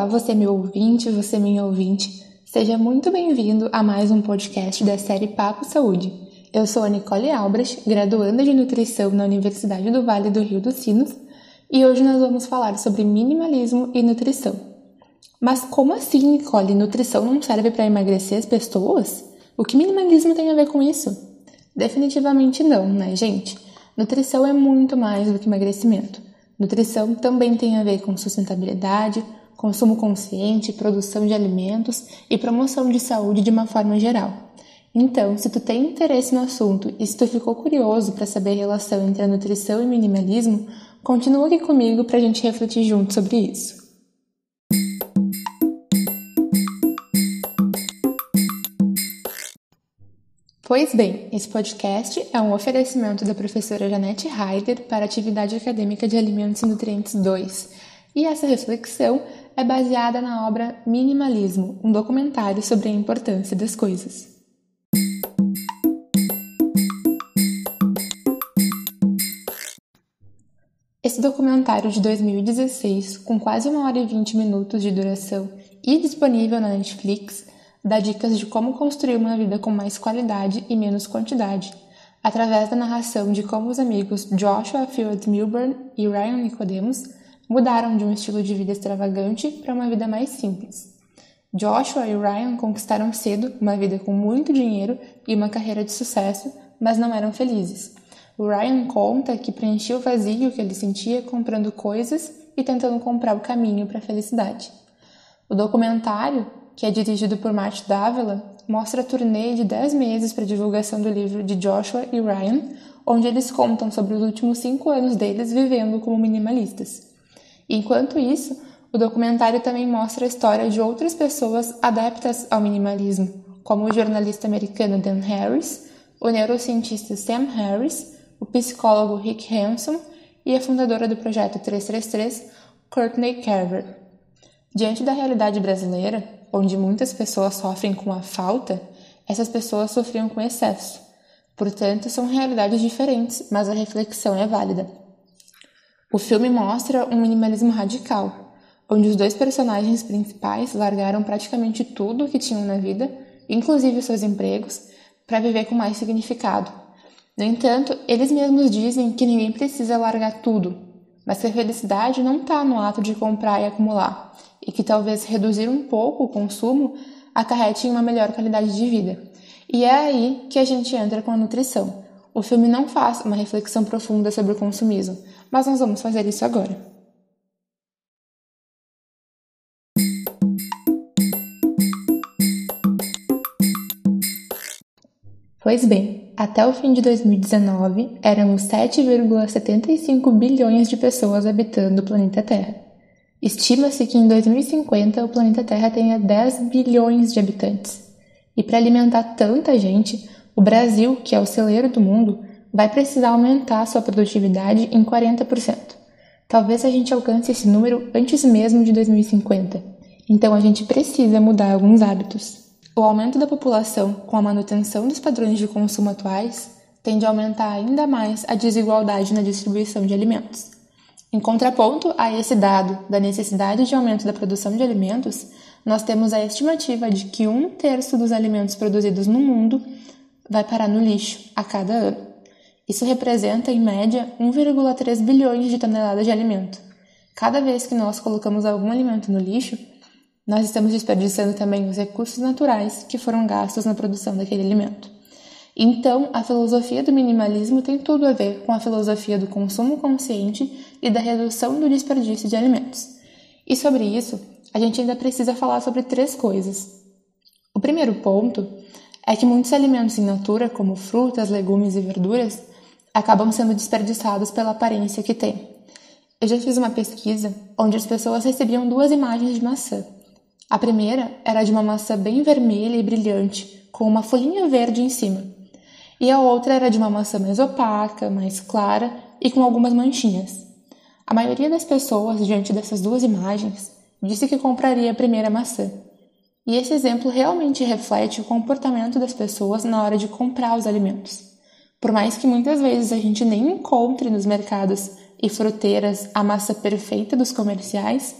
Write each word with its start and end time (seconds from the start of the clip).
Olá, 0.00 0.08
você 0.08 0.34
meu 0.34 0.54
ouvinte, 0.54 1.10
você 1.10 1.38
minha 1.38 1.62
ouvinte. 1.62 2.24
Seja 2.46 2.78
muito 2.78 3.12
bem-vindo 3.12 3.68
a 3.70 3.82
mais 3.82 4.10
um 4.10 4.22
podcast 4.22 4.82
da 4.82 4.96
série 4.96 5.26
Papo 5.26 5.62
Saúde. 5.66 6.10
Eu 6.54 6.66
sou 6.66 6.84
a 6.84 6.88
Nicole 6.88 7.30
Albrecht, 7.30 7.82
graduanda 7.86 8.42
de 8.42 8.54
nutrição 8.54 9.10
na 9.10 9.24
Universidade 9.24 9.90
do 9.90 10.02
Vale 10.02 10.30
do 10.30 10.40
Rio 10.40 10.58
dos 10.58 10.76
Sinos, 10.76 11.14
e 11.70 11.84
hoje 11.84 12.02
nós 12.02 12.18
vamos 12.18 12.46
falar 12.46 12.78
sobre 12.78 13.04
minimalismo 13.04 13.90
e 13.92 14.02
nutrição. 14.02 14.54
Mas 15.38 15.60
como 15.64 15.92
assim, 15.92 16.38
Nicole? 16.38 16.74
Nutrição 16.74 17.22
não 17.22 17.42
serve 17.42 17.70
para 17.70 17.84
emagrecer 17.84 18.38
as 18.38 18.46
pessoas? 18.46 19.22
O 19.54 19.64
que 19.64 19.76
minimalismo 19.76 20.34
tem 20.34 20.50
a 20.50 20.54
ver 20.54 20.68
com 20.68 20.80
isso? 20.80 21.14
Definitivamente 21.76 22.62
não, 22.62 22.88
né, 22.88 23.14
gente? 23.14 23.58
Nutrição 23.94 24.46
é 24.46 24.52
muito 24.54 24.96
mais 24.96 25.30
do 25.30 25.38
que 25.38 25.46
emagrecimento. 25.46 26.22
Nutrição 26.58 27.14
também 27.14 27.54
tem 27.54 27.76
a 27.76 27.84
ver 27.84 28.00
com 28.00 28.16
sustentabilidade, 28.16 29.22
consumo 29.60 29.96
consciente, 29.96 30.72
produção 30.72 31.26
de 31.26 31.34
alimentos 31.34 32.06
e 32.30 32.38
promoção 32.38 32.88
de 32.88 32.98
saúde 32.98 33.42
de 33.42 33.50
uma 33.50 33.66
forma 33.66 34.00
geral. 34.00 34.32
Então, 34.94 35.36
se 35.36 35.50
tu 35.50 35.60
tem 35.60 35.90
interesse 35.90 36.34
no 36.34 36.40
assunto 36.40 36.94
e 36.98 37.06
se 37.06 37.14
tu 37.14 37.26
ficou 37.26 37.54
curioso 37.54 38.12
para 38.12 38.24
saber 38.24 38.52
a 38.52 38.54
relação 38.54 39.06
entre 39.06 39.22
a 39.22 39.28
nutrição 39.28 39.82
e 39.82 39.84
minimalismo, 39.84 40.66
continua 41.04 41.46
aqui 41.46 41.58
comigo 41.58 42.04
para 42.04 42.16
a 42.16 42.20
gente 42.20 42.42
refletir 42.42 42.84
junto 42.84 43.12
sobre 43.12 43.36
isso. 43.36 43.78
Pois 50.62 50.94
bem, 50.94 51.28
esse 51.32 51.48
podcast 51.48 52.26
é 52.32 52.40
um 52.40 52.54
oferecimento 52.54 53.26
da 53.26 53.34
professora 53.34 53.90
Janete 53.90 54.26
Heider 54.26 54.86
para 54.86 55.00
a 55.00 55.04
atividade 55.04 55.54
acadêmica 55.54 56.08
de 56.08 56.16
Alimentos 56.16 56.62
e 56.62 56.66
Nutrientes 56.66 57.14
2. 57.14 57.90
E 58.14 58.26
essa 58.26 58.46
reflexão 58.46 59.22
é 59.60 59.64
baseada 59.64 60.22
na 60.22 60.48
obra 60.48 60.74
Minimalismo, 60.86 61.78
um 61.84 61.92
documentário 61.92 62.62
sobre 62.62 62.88
a 62.88 62.92
importância 62.92 63.54
das 63.54 63.76
coisas. 63.76 64.26
Esse 71.04 71.20
documentário 71.20 71.90
de 71.90 72.00
2016, 72.00 73.18
com 73.18 73.38
quase 73.38 73.68
uma 73.68 73.84
hora 73.84 73.98
e 73.98 74.06
vinte 74.06 74.34
minutos 74.34 74.80
de 74.80 74.90
duração 74.90 75.50
e 75.86 75.98
disponível 75.98 76.58
na 76.58 76.68
Netflix, 76.70 77.44
dá 77.84 78.00
dicas 78.00 78.38
de 78.38 78.46
como 78.46 78.72
construir 78.78 79.16
uma 79.16 79.36
vida 79.36 79.58
com 79.58 79.70
mais 79.70 79.98
qualidade 79.98 80.64
e 80.70 80.76
menos 80.76 81.06
quantidade, 81.06 81.74
através 82.22 82.70
da 82.70 82.76
narração 82.76 83.30
de 83.30 83.42
como 83.42 83.68
os 83.68 83.78
amigos 83.78 84.26
Joshua 84.30 84.86
Field 84.86 85.28
Milburn 85.28 85.76
e 85.98 86.08
Ryan 86.08 86.38
Nicodemus 86.38 87.19
mudaram 87.50 87.96
de 87.96 88.04
um 88.04 88.12
estilo 88.12 88.42
de 88.42 88.54
vida 88.54 88.72
extravagante 88.72 89.50
para 89.50 89.74
uma 89.74 89.90
vida 89.90 90.06
mais 90.06 90.30
simples. 90.30 90.94
Joshua 91.52 92.06
e 92.06 92.16
Ryan 92.16 92.56
conquistaram 92.56 93.12
cedo 93.12 93.52
uma 93.60 93.76
vida 93.76 93.98
com 93.98 94.12
muito 94.12 94.52
dinheiro 94.52 94.96
e 95.26 95.34
uma 95.34 95.48
carreira 95.48 95.84
de 95.84 95.90
sucesso, 95.90 96.52
mas 96.80 96.96
não 96.96 97.12
eram 97.12 97.32
felizes. 97.32 97.96
O 98.38 98.46
Ryan 98.46 98.86
conta 98.86 99.36
que 99.36 99.50
preencheu 99.50 99.98
o 99.98 100.00
vazio 100.00 100.52
que 100.52 100.60
ele 100.60 100.74
sentia 100.74 101.22
comprando 101.22 101.72
coisas 101.72 102.32
e 102.56 102.62
tentando 102.62 103.00
comprar 103.00 103.36
o 103.36 103.40
caminho 103.40 103.86
para 103.86 103.98
a 103.98 104.02
felicidade. 104.02 104.70
O 105.48 105.54
documentário 105.54 106.46
que 106.80 106.86
é 106.86 106.90
dirigido 106.90 107.36
por 107.36 107.52
Matt 107.52 107.82
Davila, 107.86 108.42
mostra 108.66 109.02
a 109.02 109.04
turnê 109.04 109.54
de 109.54 109.64
10 109.64 109.92
meses 109.92 110.32
para 110.32 110.46
divulgação 110.46 110.98
do 110.98 111.10
livro 111.10 111.42
de 111.42 111.54
Joshua 111.54 112.06
e 112.10 112.18
Ryan, 112.18 112.62
onde 113.06 113.26
eles 113.26 113.50
contam 113.50 113.90
sobre 113.90 114.14
os 114.14 114.22
últimos 114.22 114.56
cinco 114.56 114.88
anos 114.88 115.14
deles 115.14 115.52
vivendo 115.52 116.00
como 116.00 116.16
minimalistas. 116.16 117.09
Enquanto 117.72 118.18
isso, 118.18 118.60
o 118.92 118.98
documentário 118.98 119.60
também 119.60 119.86
mostra 119.86 120.24
a 120.24 120.28
história 120.28 120.68
de 120.68 120.80
outras 120.80 121.14
pessoas 121.14 121.72
adeptas 121.80 122.48
ao 122.50 122.60
minimalismo, 122.60 123.44
como 123.62 123.84
o 123.84 123.92
jornalista 123.92 124.48
americano 124.48 124.98
Dan 124.98 125.20
Harris, 125.20 125.88
o 126.20 126.28
neurocientista 126.30 127.14
Sam 127.16 127.44
Harris, 127.44 128.18
o 128.40 128.44
psicólogo 128.44 129.22
Rick 129.22 129.54
Hanson 129.54 130.00
e 130.44 130.56
a 130.56 130.60
fundadora 130.60 131.06
do 131.06 131.16
projeto 131.16 131.60
333, 131.60 132.50
Courtney 132.90 133.40
Carver. 133.40 133.84
Diante 134.74 135.04
da 135.04 135.12
realidade 135.12 135.60
brasileira, 135.60 136.28
onde 136.52 136.76
muitas 136.76 137.12
pessoas 137.12 137.54
sofrem 137.54 137.94
com 137.94 138.12
a 138.12 138.20
falta, 138.20 138.82
essas 139.28 139.48
pessoas 139.48 139.92
sofriam 139.92 140.28
com 140.28 140.40
excesso. 140.40 141.00
Portanto, 141.54 142.10
são 142.10 142.26
realidades 142.26 142.80
diferentes, 142.80 143.46
mas 143.48 143.68
a 143.68 143.74
reflexão 143.74 144.34
é 144.34 144.48
válida. 144.48 144.99
O 146.12 146.18
filme 146.18 146.50
mostra 146.50 147.06
um 147.06 147.20
minimalismo 147.20 147.70
radical, 147.70 148.52
onde 148.88 149.06
os 149.06 149.14
dois 149.14 149.32
personagens 149.32 150.02
principais 150.02 150.74
largaram 150.74 151.22
praticamente 151.22 151.84
tudo 151.84 152.24
o 152.24 152.28
que 152.28 152.36
tinham 152.36 152.64
na 152.64 152.78
vida, 152.78 153.08
inclusive 153.48 154.02
seus 154.02 154.24
empregos, 154.24 154.88
para 155.24 155.38
viver 155.38 155.66
com 155.66 155.76
mais 155.76 155.96
significado. 155.96 156.72
No 157.38 157.44
entanto, 157.44 157.96
eles 158.08 158.32
mesmos 158.32 158.72
dizem 158.72 159.12
que 159.12 159.24
ninguém 159.24 159.52
precisa 159.52 159.96
largar 159.96 160.42
tudo, 160.42 160.76
mas 161.24 161.38
que 161.38 161.46
a 161.46 161.52
felicidade 161.52 162.24
não 162.24 162.38
está 162.38 162.64
no 162.64 162.80
ato 162.80 163.00
de 163.00 163.14
comprar 163.14 163.60
e 163.60 163.66
acumular, 163.66 164.36
e 164.66 164.72
que 164.72 164.82
talvez 164.82 165.24
reduzir 165.24 165.68
um 165.68 165.84
pouco 165.84 166.24
o 166.24 166.28
consumo 166.28 166.94
acarrete 167.32 167.86
em 167.86 167.90
uma 167.92 168.02
melhor 168.02 168.32
qualidade 168.32 168.74
de 168.74 168.90
vida. 168.90 169.22
E 169.72 169.84
é 169.84 169.94
aí 169.94 170.46
que 170.50 170.58
a 170.58 170.64
gente 170.64 170.96
entra 170.96 171.22
com 171.22 171.30
a 171.30 171.36
nutrição. 171.36 172.02
O 172.34 172.42
filme 172.42 172.66
não 172.66 172.88
faz 172.88 173.24
uma 173.24 173.36
reflexão 173.36 173.84
profunda 173.84 174.32
sobre 174.32 174.52
o 174.52 174.56
consumismo, 174.56 175.16
mas 175.50 175.66
nós 175.66 175.80
vamos 175.80 176.00
fazer 176.00 176.26
isso 176.26 176.44
agora. 176.44 176.90
Pois 185.62 185.84
bem, 185.84 186.32
até 186.36 186.66
o 186.66 186.72
fim 186.72 186.92
de 186.92 187.02
2019, 187.02 188.18
éramos 188.22 188.62
7,75 188.62 190.32
bilhões 190.38 190.88
de 190.88 190.96
pessoas 190.96 191.44
habitando 191.44 192.00
o 192.00 192.04
planeta 192.04 192.42
Terra. 192.42 192.74
Estima-se 193.42 194.06
que 194.06 194.18
em 194.18 194.26
2050 194.26 195.24
o 195.24 195.28
planeta 195.28 195.62
Terra 195.62 195.90
tenha 195.90 196.18
10 196.18 196.70
bilhões 196.70 197.32
de 197.32 197.40
habitantes. 197.40 198.10
E 198.56 198.62
para 198.62 198.78
alimentar 198.78 199.22
tanta 199.36 199.78
gente, 199.78 200.28
o 200.56 200.62
Brasil, 200.62 201.16
que 201.16 201.34
é 201.34 201.40
o 201.40 201.46
celeiro 201.46 201.88
do 201.88 202.00
mundo, 202.00 202.40
vai 202.72 202.88
precisar 202.88 203.30
aumentar 203.30 203.86
sua 203.86 204.02
produtividade 204.02 204.88
em 204.92 205.04
40%. 205.04 205.76
Talvez 206.48 206.84
a 206.84 206.90
gente 206.90 207.14
alcance 207.14 207.52
esse 207.52 207.68
número 207.68 208.10
antes 208.14 208.44
mesmo 208.44 208.84
de 208.84 208.92
2050. 208.92 209.82
Então 210.28 210.54
a 210.54 210.60
gente 210.60 210.84
precisa 210.84 211.40
mudar 211.40 211.72
alguns 211.72 212.02
hábitos. 212.02 212.58
O 212.96 213.02
aumento 213.02 213.38
da 213.38 213.46
população 213.46 214.12
com 214.12 214.36
a 214.36 214.42
manutenção 214.42 215.06
dos 215.06 215.20
padrões 215.20 215.58
de 215.58 215.68
consumo 215.68 216.10
atuais 216.10 216.70
tende 217.02 217.24
a 217.24 217.28
aumentar 217.28 217.70
ainda 217.70 218.06
mais 218.06 218.44
a 218.48 218.54
desigualdade 218.54 219.32
na 219.32 219.42
distribuição 219.42 220.04
de 220.04 220.12
alimentos. 220.12 220.72
Em 221.32 221.38
contraponto 221.38 222.12
a 222.18 222.32
esse 222.32 222.56
dado 222.56 222.98
da 223.08 223.20
necessidade 223.20 223.86
de 223.86 223.94
aumento 223.94 224.24
da 224.24 224.32
produção 224.32 224.76
de 224.76 224.82
alimentos, 224.82 225.46
nós 225.86 226.02
temos 226.02 226.32
a 226.32 226.44
estimativa 226.44 227.08
de 227.08 227.26
que 227.26 227.46
um 227.46 227.70
terço 227.70 228.18
dos 228.18 228.32
alimentos 228.32 228.74
produzidos 228.74 229.26
no 229.26 229.38
mundo 229.38 229.80
vai 230.48 230.64
parar 230.64 230.88
no 230.88 231.00
lixo 231.00 231.50
a 231.54 231.62
cada 231.62 231.92
ano. 231.92 232.29
Isso 232.90 233.04
representa, 233.04 233.70
em 233.70 233.78
média, 233.78 234.32
1,3 234.40 235.22
bilhões 235.22 235.70
de 235.70 235.78
toneladas 235.78 236.24
de 236.24 236.32
alimento. 236.32 236.80
Cada 237.36 237.60
vez 237.60 237.86
que 237.86 237.94
nós 237.94 238.18
colocamos 238.18 238.64
algum 238.64 238.90
alimento 238.90 239.30
no 239.30 239.38
lixo, 239.38 239.78
nós 240.44 240.64
estamos 240.64 240.90
desperdiçando 240.90 241.54
também 241.54 241.88
os 241.88 241.96
recursos 241.96 242.38
naturais 242.38 243.06
que 243.08 243.16
foram 243.16 243.46
gastos 243.46 243.84
na 243.84 243.94
produção 243.94 244.36
daquele 244.36 244.64
alimento. 244.64 245.08
Então, 245.76 246.30
a 246.32 246.42
filosofia 246.42 247.00
do 247.00 247.12
minimalismo 247.12 247.80
tem 247.80 247.96
tudo 247.96 248.26
a 248.26 248.32
ver 248.32 248.64
com 248.66 248.72
a 248.72 248.80
filosofia 248.80 249.38
do 249.38 249.46
consumo 249.46 249.98
consciente 249.98 250.96
e 251.00 251.08
da 251.10 251.20
redução 251.20 251.78
do 251.78 251.88
desperdício 251.88 252.48
de 252.48 252.56
alimentos. 252.56 253.06
E 253.64 253.76
sobre 253.76 254.02
isso, 254.02 254.40
a 254.74 254.80
gente 254.80 255.00
ainda 255.00 255.14
precisa 255.14 255.54
falar 255.54 255.80
sobre 255.80 256.02
três 256.02 256.34
coisas. 256.34 256.90
O 257.72 257.78
primeiro 257.78 258.14
ponto 258.14 258.66
é 259.24 259.36
que 259.36 259.46
muitos 259.46 259.72
alimentos 259.72 260.18
in 260.18 260.24
natura, 260.24 260.68
como 260.68 260.96
frutas, 260.96 261.50
legumes 261.50 261.94
e 261.94 262.00
verduras, 262.00 262.68
acabam 263.12 263.50
sendo 263.52 263.74
desperdiçados 263.74 264.50
pela 264.50 264.70
aparência 264.70 265.22
que 265.22 265.34
têm. 265.34 265.68
Eu 266.40 266.48
já 266.48 266.58
fiz 266.58 266.76
uma 266.76 266.90
pesquisa 266.90 267.54
onde 267.78 267.96
as 267.96 268.06
pessoas 268.06 268.44
recebiam 268.44 268.88
duas 268.88 269.10
imagens 269.10 269.54
de 269.54 269.64
maçã. 269.64 270.04
A 270.70 270.78
primeira 270.78 271.30
era 271.44 271.64
de 271.64 271.72
uma 271.72 271.82
maçã 271.82 272.16
bem 272.16 272.42
vermelha 272.42 272.96
e 272.96 273.02
brilhante, 273.02 273.88
com 273.92 274.04
uma 274.04 274.22
folhinha 274.22 274.68
verde 274.68 275.02
em 275.02 275.10
cima. 275.10 275.44
E 276.20 276.30
a 276.30 276.40
outra 276.40 276.74
era 276.74 276.88
de 276.88 276.96
uma 276.96 277.10
maçã 277.10 277.38
mais 277.38 277.58
opaca, 277.58 278.30
mais 278.30 278.60
clara 278.60 279.12
e 279.40 279.50
com 279.50 279.62
algumas 279.62 279.92
manchinhas. 279.92 280.66
A 281.26 281.34
maioria 281.34 281.68
das 281.68 281.84
pessoas, 281.84 282.46
diante 282.46 282.72
dessas 282.72 283.00
duas 283.00 283.22
imagens, 283.22 283.90
disse 284.22 284.46
que 284.48 284.58
compraria 284.58 285.10
a 285.10 285.14
primeira 285.14 285.50
maçã. 285.50 285.90
E 286.66 286.76
esse 286.76 286.92
exemplo 286.92 287.30
realmente 287.30 287.84
reflete 287.84 288.40
o 288.40 288.44
comportamento 288.44 289.18
das 289.18 289.32
pessoas 289.32 289.82
na 289.82 290.02
hora 290.02 290.16
de 290.16 290.28
comprar 290.28 290.78
os 290.78 290.86
alimentos. 290.86 291.49
Por 292.00 292.12
mais 292.12 292.38
que 292.38 292.46
muitas 292.46 292.80
vezes 292.80 293.12
a 293.12 293.16
gente 293.16 293.44
nem 293.44 293.72
encontre 293.72 294.30
nos 294.30 294.46
mercados 294.46 295.10
e 295.40 295.50
fruteiras 295.50 296.30
a 296.34 296.42
massa 296.42 296.74
perfeita 296.74 297.36
dos 297.36 297.52
comerciais, 297.52 298.34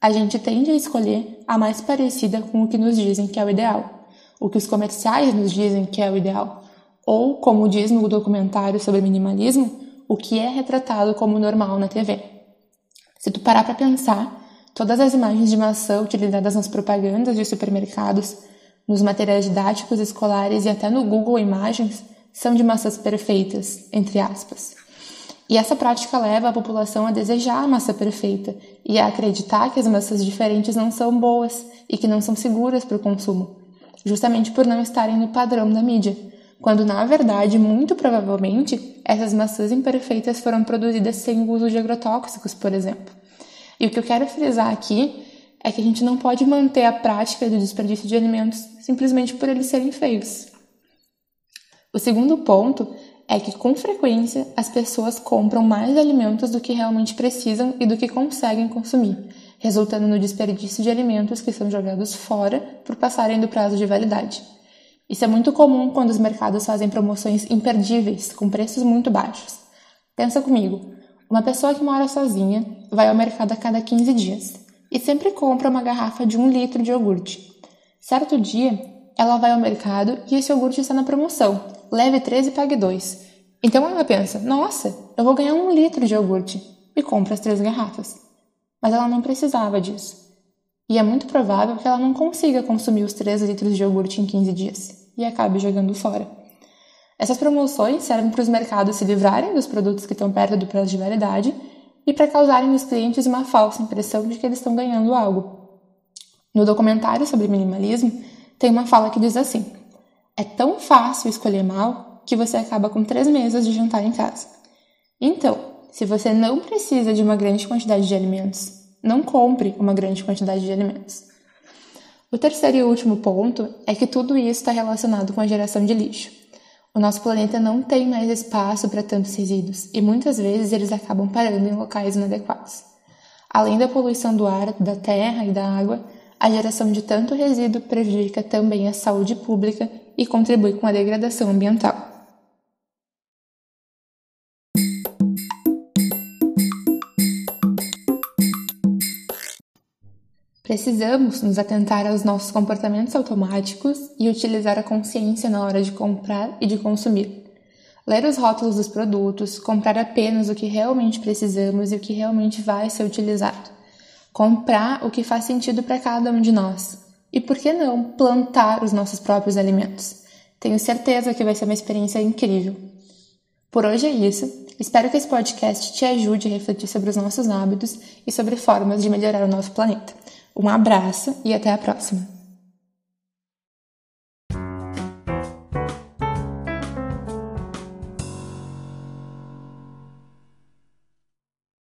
a 0.00 0.12
gente 0.12 0.38
tende 0.38 0.70
a 0.70 0.74
escolher 0.74 1.42
a 1.46 1.58
mais 1.58 1.80
parecida 1.80 2.40
com 2.40 2.62
o 2.62 2.68
que 2.68 2.78
nos 2.78 2.96
dizem 2.96 3.26
que 3.26 3.40
é 3.40 3.44
o 3.44 3.50
ideal, 3.50 4.06
o 4.38 4.48
que 4.48 4.58
os 4.58 4.66
comerciais 4.66 5.34
nos 5.34 5.52
dizem 5.52 5.84
que 5.84 6.00
é 6.00 6.10
o 6.10 6.16
ideal, 6.16 6.62
ou, 7.04 7.36
como 7.38 7.68
diz 7.68 7.90
no 7.90 8.08
documentário 8.08 8.78
sobre 8.78 9.00
minimalismo, 9.00 9.80
o 10.08 10.16
que 10.16 10.38
é 10.38 10.48
retratado 10.48 11.12
como 11.14 11.38
normal 11.38 11.78
na 11.78 11.88
TV. 11.88 12.22
Se 13.18 13.30
tu 13.30 13.40
parar 13.40 13.64
para 13.64 13.74
pensar, 13.74 14.40
todas 14.72 15.00
as 15.00 15.14
imagens 15.14 15.50
de 15.50 15.56
maçã 15.56 16.00
utilizadas 16.00 16.54
nas 16.54 16.68
propagandas 16.68 17.36
de 17.36 17.44
supermercados, 17.44 18.38
nos 18.88 19.02
materiais 19.02 19.44
didáticos 19.44 19.98
escolares 19.98 20.64
e 20.64 20.68
até 20.68 20.88
no 20.88 21.04
Google 21.04 21.38
Imagens 21.38 22.02
são 22.32 22.54
de 22.54 22.62
maçãs 22.62 22.96
perfeitas, 22.96 23.88
entre 23.92 24.18
aspas. 24.18 24.76
E 25.48 25.56
essa 25.56 25.74
prática 25.74 26.16
leva 26.16 26.48
a 26.48 26.52
população 26.52 27.06
a 27.06 27.10
desejar 27.10 27.64
a 27.64 27.66
massa 27.66 27.92
perfeita 27.92 28.54
e 28.84 29.00
a 29.00 29.08
acreditar 29.08 29.74
que 29.74 29.80
as 29.80 29.86
massas 29.88 30.24
diferentes 30.24 30.76
não 30.76 30.92
são 30.92 31.18
boas 31.18 31.66
e 31.88 31.98
que 31.98 32.06
não 32.06 32.20
são 32.20 32.36
seguras 32.36 32.84
para 32.84 32.96
o 32.96 33.00
consumo, 33.00 33.56
justamente 34.04 34.52
por 34.52 34.64
não 34.64 34.80
estarem 34.80 35.18
no 35.18 35.28
padrão 35.28 35.68
da 35.68 35.82
mídia, 35.82 36.16
quando 36.60 36.84
na 36.84 37.04
verdade, 37.04 37.58
muito 37.58 37.96
provavelmente, 37.96 39.00
essas 39.04 39.34
maçãs 39.34 39.72
imperfeitas 39.72 40.38
foram 40.38 40.62
produzidas 40.62 41.16
sem 41.16 41.40
o 41.40 41.50
uso 41.50 41.68
de 41.68 41.78
agrotóxicos, 41.78 42.54
por 42.54 42.72
exemplo. 42.72 43.12
E 43.80 43.86
o 43.86 43.90
que 43.90 43.98
eu 43.98 44.04
quero 44.04 44.26
frisar 44.26 44.70
aqui 44.70 45.26
é 45.64 45.72
que 45.72 45.80
a 45.80 45.84
gente 45.84 46.04
não 46.04 46.16
pode 46.16 46.44
manter 46.46 46.84
a 46.84 46.92
prática 46.92 47.50
do 47.50 47.58
desperdício 47.58 48.06
de 48.06 48.14
alimentos 48.14 48.64
simplesmente 48.80 49.34
por 49.34 49.48
eles 49.48 49.66
serem 49.66 49.90
feios. 49.90 50.46
O 51.92 51.98
segundo 51.98 52.38
ponto 52.38 52.94
é 53.26 53.40
que 53.40 53.56
com 53.58 53.74
frequência 53.74 54.46
as 54.56 54.68
pessoas 54.68 55.18
compram 55.18 55.62
mais 55.62 55.96
alimentos 55.96 56.50
do 56.50 56.60
que 56.60 56.72
realmente 56.72 57.14
precisam 57.14 57.74
e 57.80 57.86
do 57.86 57.96
que 57.96 58.08
conseguem 58.08 58.68
consumir, 58.68 59.16
resultando 59.58 60.06
no 60.06 60.18
desperdício 60.18 60.84
de 60.84 60.90
alimentos 60.90 61.40
que 61.40 61.52
são 61.52 61.68
jogados 61.68 62.14
fora 62.14 62.60
por 62.84 62.94
passarem 62.94 63.40
do 63.40 63.48
prazo 63.48 63.76
de 63.76 63.86
validade. 63.86 64.40
Isso 65.08 65.24
é 65.24 65.26
muito 65.26 65.52
comum 65.52 65.90
quando 65.90 66.10
os 66.10 66.18
mercados 66.18 66.64
fazem 66.64 66.88
promoções 66.88 67.50
imperdíveis, 67.50 68.32
com 68.32 68.48
preços 68.48 68.84
muito 68.84 69.10
baixos. 69.10 69.58
Pensa 70.14 70.40
comigo, 70.40 70.92
uma 71.28 71.42
pessoa 71.42 71.74
que 71.74 71.82
mora 71.82 72.06
sozinha 72.06 72.64
vai 72.88 73.08
ao 73.08 73.16
mercado 73.16 73.50
a 73.50 73.56
cada 73.56 73.80
15 73.80 74.12
dias 74.12 74.54
e 74.92 75.00
sempre 75.00 75.32
compra 75.32 75.68
uma 75.68 75.82
garrafa 75.82 76.24
de 76.24 76.38
um 76.38 76.48
litro 76.48 76.84
de 76.84 76.92
iogurte. 76.92 77.50
Certo 78.00 78.38
dia, 78.40 78.80
ela 79.18 79.38
vai 79.38 79.50
ao 79.50 79.58
mercado 79.58 80.18
e 80.30 80.36
esse 80.36 80.52
iogurte 80.52 80.80
está 80.80 80.94
na 80.94 81.02
promoção, 81.02 81.79
leve 81.90 82.20
3 82.20 82.48
e 82.48 82.50
pague 82.50 82.76
2. 82.76 83.26
Então 83.62 83.88
ela 83.88 84.04
pensa: 84.04 84.38
nossa, 84.38 84.96
eu 85.16 85.24
vou 85.24 85.34
ganhar 85.34 85.54
um 85.54 85.72
litro 85.72 86.06
de 86.06 86.14
iogurte 86.14 86.62
e 86.96 87.02
compra 87.02 87.34
as 87.34 87.40
três 87.40 87.60
garrafas. 87.60 88.20
Mas 88.82 88.92
ela 88.92 89.08
não 89.08 89.20
precisava 89.20 89.80
disso. 89.80 90.16
E 90.88 90.98
é 90.98 91.02
muito 91.02 91.26
provável 91.26 91.76
que 91.76 91.86
ela 91.86 91.98
não 91.98 92.12
consiga 92.12 92.62
consumir 92.62 93.04
os 93.04 93.12
3 93.12 93.42
litros 93.42 93.76
de 93.76 93.82
iogurte 93.82 94.20
em 94.20 94.26
15 94.26 94.52
dias 94.52 95.06
e 95.16 95.24
acabe 95.24 95.58
jogando 95.58 95.94
fora. 95.94 96.26
Essas 97.18 97.36
promoções 97.36 98.02
servem 98.02 98.30
para 98.30 98.40
os 98.40 98.48
mercados 98.48 98.96
se 98.96 99.04
livrarem 99.04 99.54
dos 99.54 99.66
produtos 99.66 100.06
que 100.06 100.14
estão 100.14 100.32
perto 100.32 100.56
do 100.56 100.66
prazo 100.66 100.90
de 100.90 100.96
validade 100.96 101.54
e 102.06 102.12
para 102.12 102.26
causarem 102.26 102.70
nos 102.70 102.82
clientes 102.82 103.26
uma 103.26 103.44
falsa 103.44 103.82
impressão 103.82 104.26
de 104.26 104.38
que 104.38 104.46
eles 104.46 104.58
estão 104.58 104.74
ganhando 104.74 105.14
algo. 105.14 105.68
No 106.54 106.64
documentário 106.64 107.26
sobre 107.26 107.46
minimalismo, 107.46 108.10
tem 108.58 108.70
uma 108.70 108.86
fala 108.86 109.10
que 109.10 109.20
diz 109.20 109.36
assim: 109.36 109.64
é 110.36 110.44
tão 110.44 110.78
fácil 110.80 111.28
escolher 111.28 111.62
mal 111.62 112.22
que 112.26 112.36
você 112.36 112.56
acaba 112.56 112.88
com 112.88 113.04
três 113.04 113.26
mesas 113.26 113.64
de 113.64 113.72
jantar 113.72 114.04
em 114.04 114.12
casa. 114.12 114.46
Então, 115.20 115.58
se 115.92 116.04
você 116.04 116.32
não 116.32 116.60
precisa 116.60 117.12
de 117.12 117.22
uma 117.22 117.36
grande 117.36 117.66
quantidade 117.66 118.06
de 118.06 118.14
alimentos, 118.14 118.72
não 119.02 119.22
compre 119.22 119.74
uma 119.78 119.92
grande 119.92 120.22
quantidade 120.22 120.64
de 120.64 120.72
alimentos. 120.72 121.24
O 122.32 122.38
terceiro 122.38 122.76
e 122.76 122.82
último 122.84 123.16
ponto 123.16 123.74
é 123.86 123.94
que 123.94 124.06
tudo 124.06 124.36
isso 124.38 124.60
está 124.60 124.70
relacionado 124.70 125.32
com 125.32 125.40
a 125.40 125.46
geração 125.46 125.84
de 125.84 125.92
lixo. 125.92 126.30
O 126.94 127.00
nosso 127.00 127.20
planeta 127.20 127.58
não 127.58 127.82
tem 127.82 128.08
mais 128.08 128.30
espaço 128.30 128.88
para 128.88 129.02
tantos 129.02 129.34
resíduos 129.34 129.88
e 129.92 130.00
muitas 130.00 130.38
vezes 130.38 130.72
eles 130.72 130.92
acabam 130.92 131.28
parando 131.28 131.68
em 131.68 131.74
locais 131.74 132.16
inadequados. 132.16 132.84
Além 133.52 133.78
da 133.78 133.88
poluição 133.88 134.34
do 134.34 134.46
ar, 134.46 134.72
da 134.78 134.94
terra 134.94 135.44
e 135.44 135.50
da 135.50 135.66
água, 135.66 136.04
a 136.38 136.48
geração 136.50 136.90
de 136.92 137.02
tanto 137.02 137.34
resíduo 137.34 137.80
prejudica 137.82 138.42
também 138.42 138.86
a 138.88 138.92
saúde 138.92 139.34
pública 139.34 139.90
e 140.20 140.26
contribui 140.26 140.74
com 140.74 140.86
a 140.86 140.92
degradação 140.92 141.48
ambiental. 141.48 142.08
Precisamos 150.62 151.42
nos 151.42 151.58
atentar 151.58 152.06
aos 152.06 152.22
nossos 152.22 152.50
comportamentos 152.50 153.16
automáticos 153.16 153.98
e 154.18 154.28
utilizar 154.28 154.78
a 154.78 154.84
consciência 154.84 155.50
na 155.50 155.64
hora 155.64 155.82
de 155.82 155.90
comprar 155.90 156.56
e 156.60 156.66
de 156.66 156.78
consumir. 156.78 157.42
Ler 158.06 158.24
os 158.24 158.36
rótulos 158.36 158.76
dos 158.76 158.88
produtos, 158.88 159.58
comprar 159.58 159.96
apenas 159.98 160.48
o 160.48 160.54
que 160.54 160.66
realmente 160.66 161.18
precisamos 161.18 161.90
e 161.90 161.96
o 161.96 162.00
que 162.00 162.12
realmente 162.12 162.62
vai 162.62 162.90
ser 162.90 163.04
utilizado 163.04 163.80
comprar 164.32 165.04
o 165.04 165.10
que 165.10 165.24
faz 165.24 165.44
sentido 165.44 165.82
para 165.82 165.98
cada 165.98 166.30
um 166.30 166.40
de 166.40 166.52
nós. 166.52 167.09
E 167.32 167.40
por 167.40 167.56
que 167.56 167.72
não 167.72 168.04
plantar 168.12 168.82
os 168.82 168.92
nossos 168.92 169.20
próprios 169.20 169.56
alimentos? 169.56 170.22
Tenho 170.58 170.78
certeza 170.78 171.32
que 171.32 171.44
vai 171.44 171.54
ser 171.54 171.64
uma 171.64 171.74
experiência 171.74 172.20
incrível. 172.20 172.76
Por 173.70 173.84
hoje 173.84 174.06
é 174.06 174.10
isso. 174.10 174.66
Espero 174.78 175.10
que 175.10 175.16
esse 175.16 175.28
podcast 175.28 175.92
te 175.92 176.04
ajude 176.04 176.48
a 176.48 176.50
refletir 176.50 176.88
sobre 176.88 177.10
os 177.10 177.16
nossos 177.16 177.48
hábitos 177.48 177.98
e 178.26 178.32
sobre 178.32 178.56
formas 178.56 179.02
de 179.02 179.08
melhorar 179.08 179.44
o 179.44 179.48
nosso 179.48 179.70
planeta. 179.72 180.12
Um 180.56 180.68
abraço 180.68 181.36
e 181.44 181.54
até 181.54 181.70
a 181.70 181.78
próxima! 181.78 182.39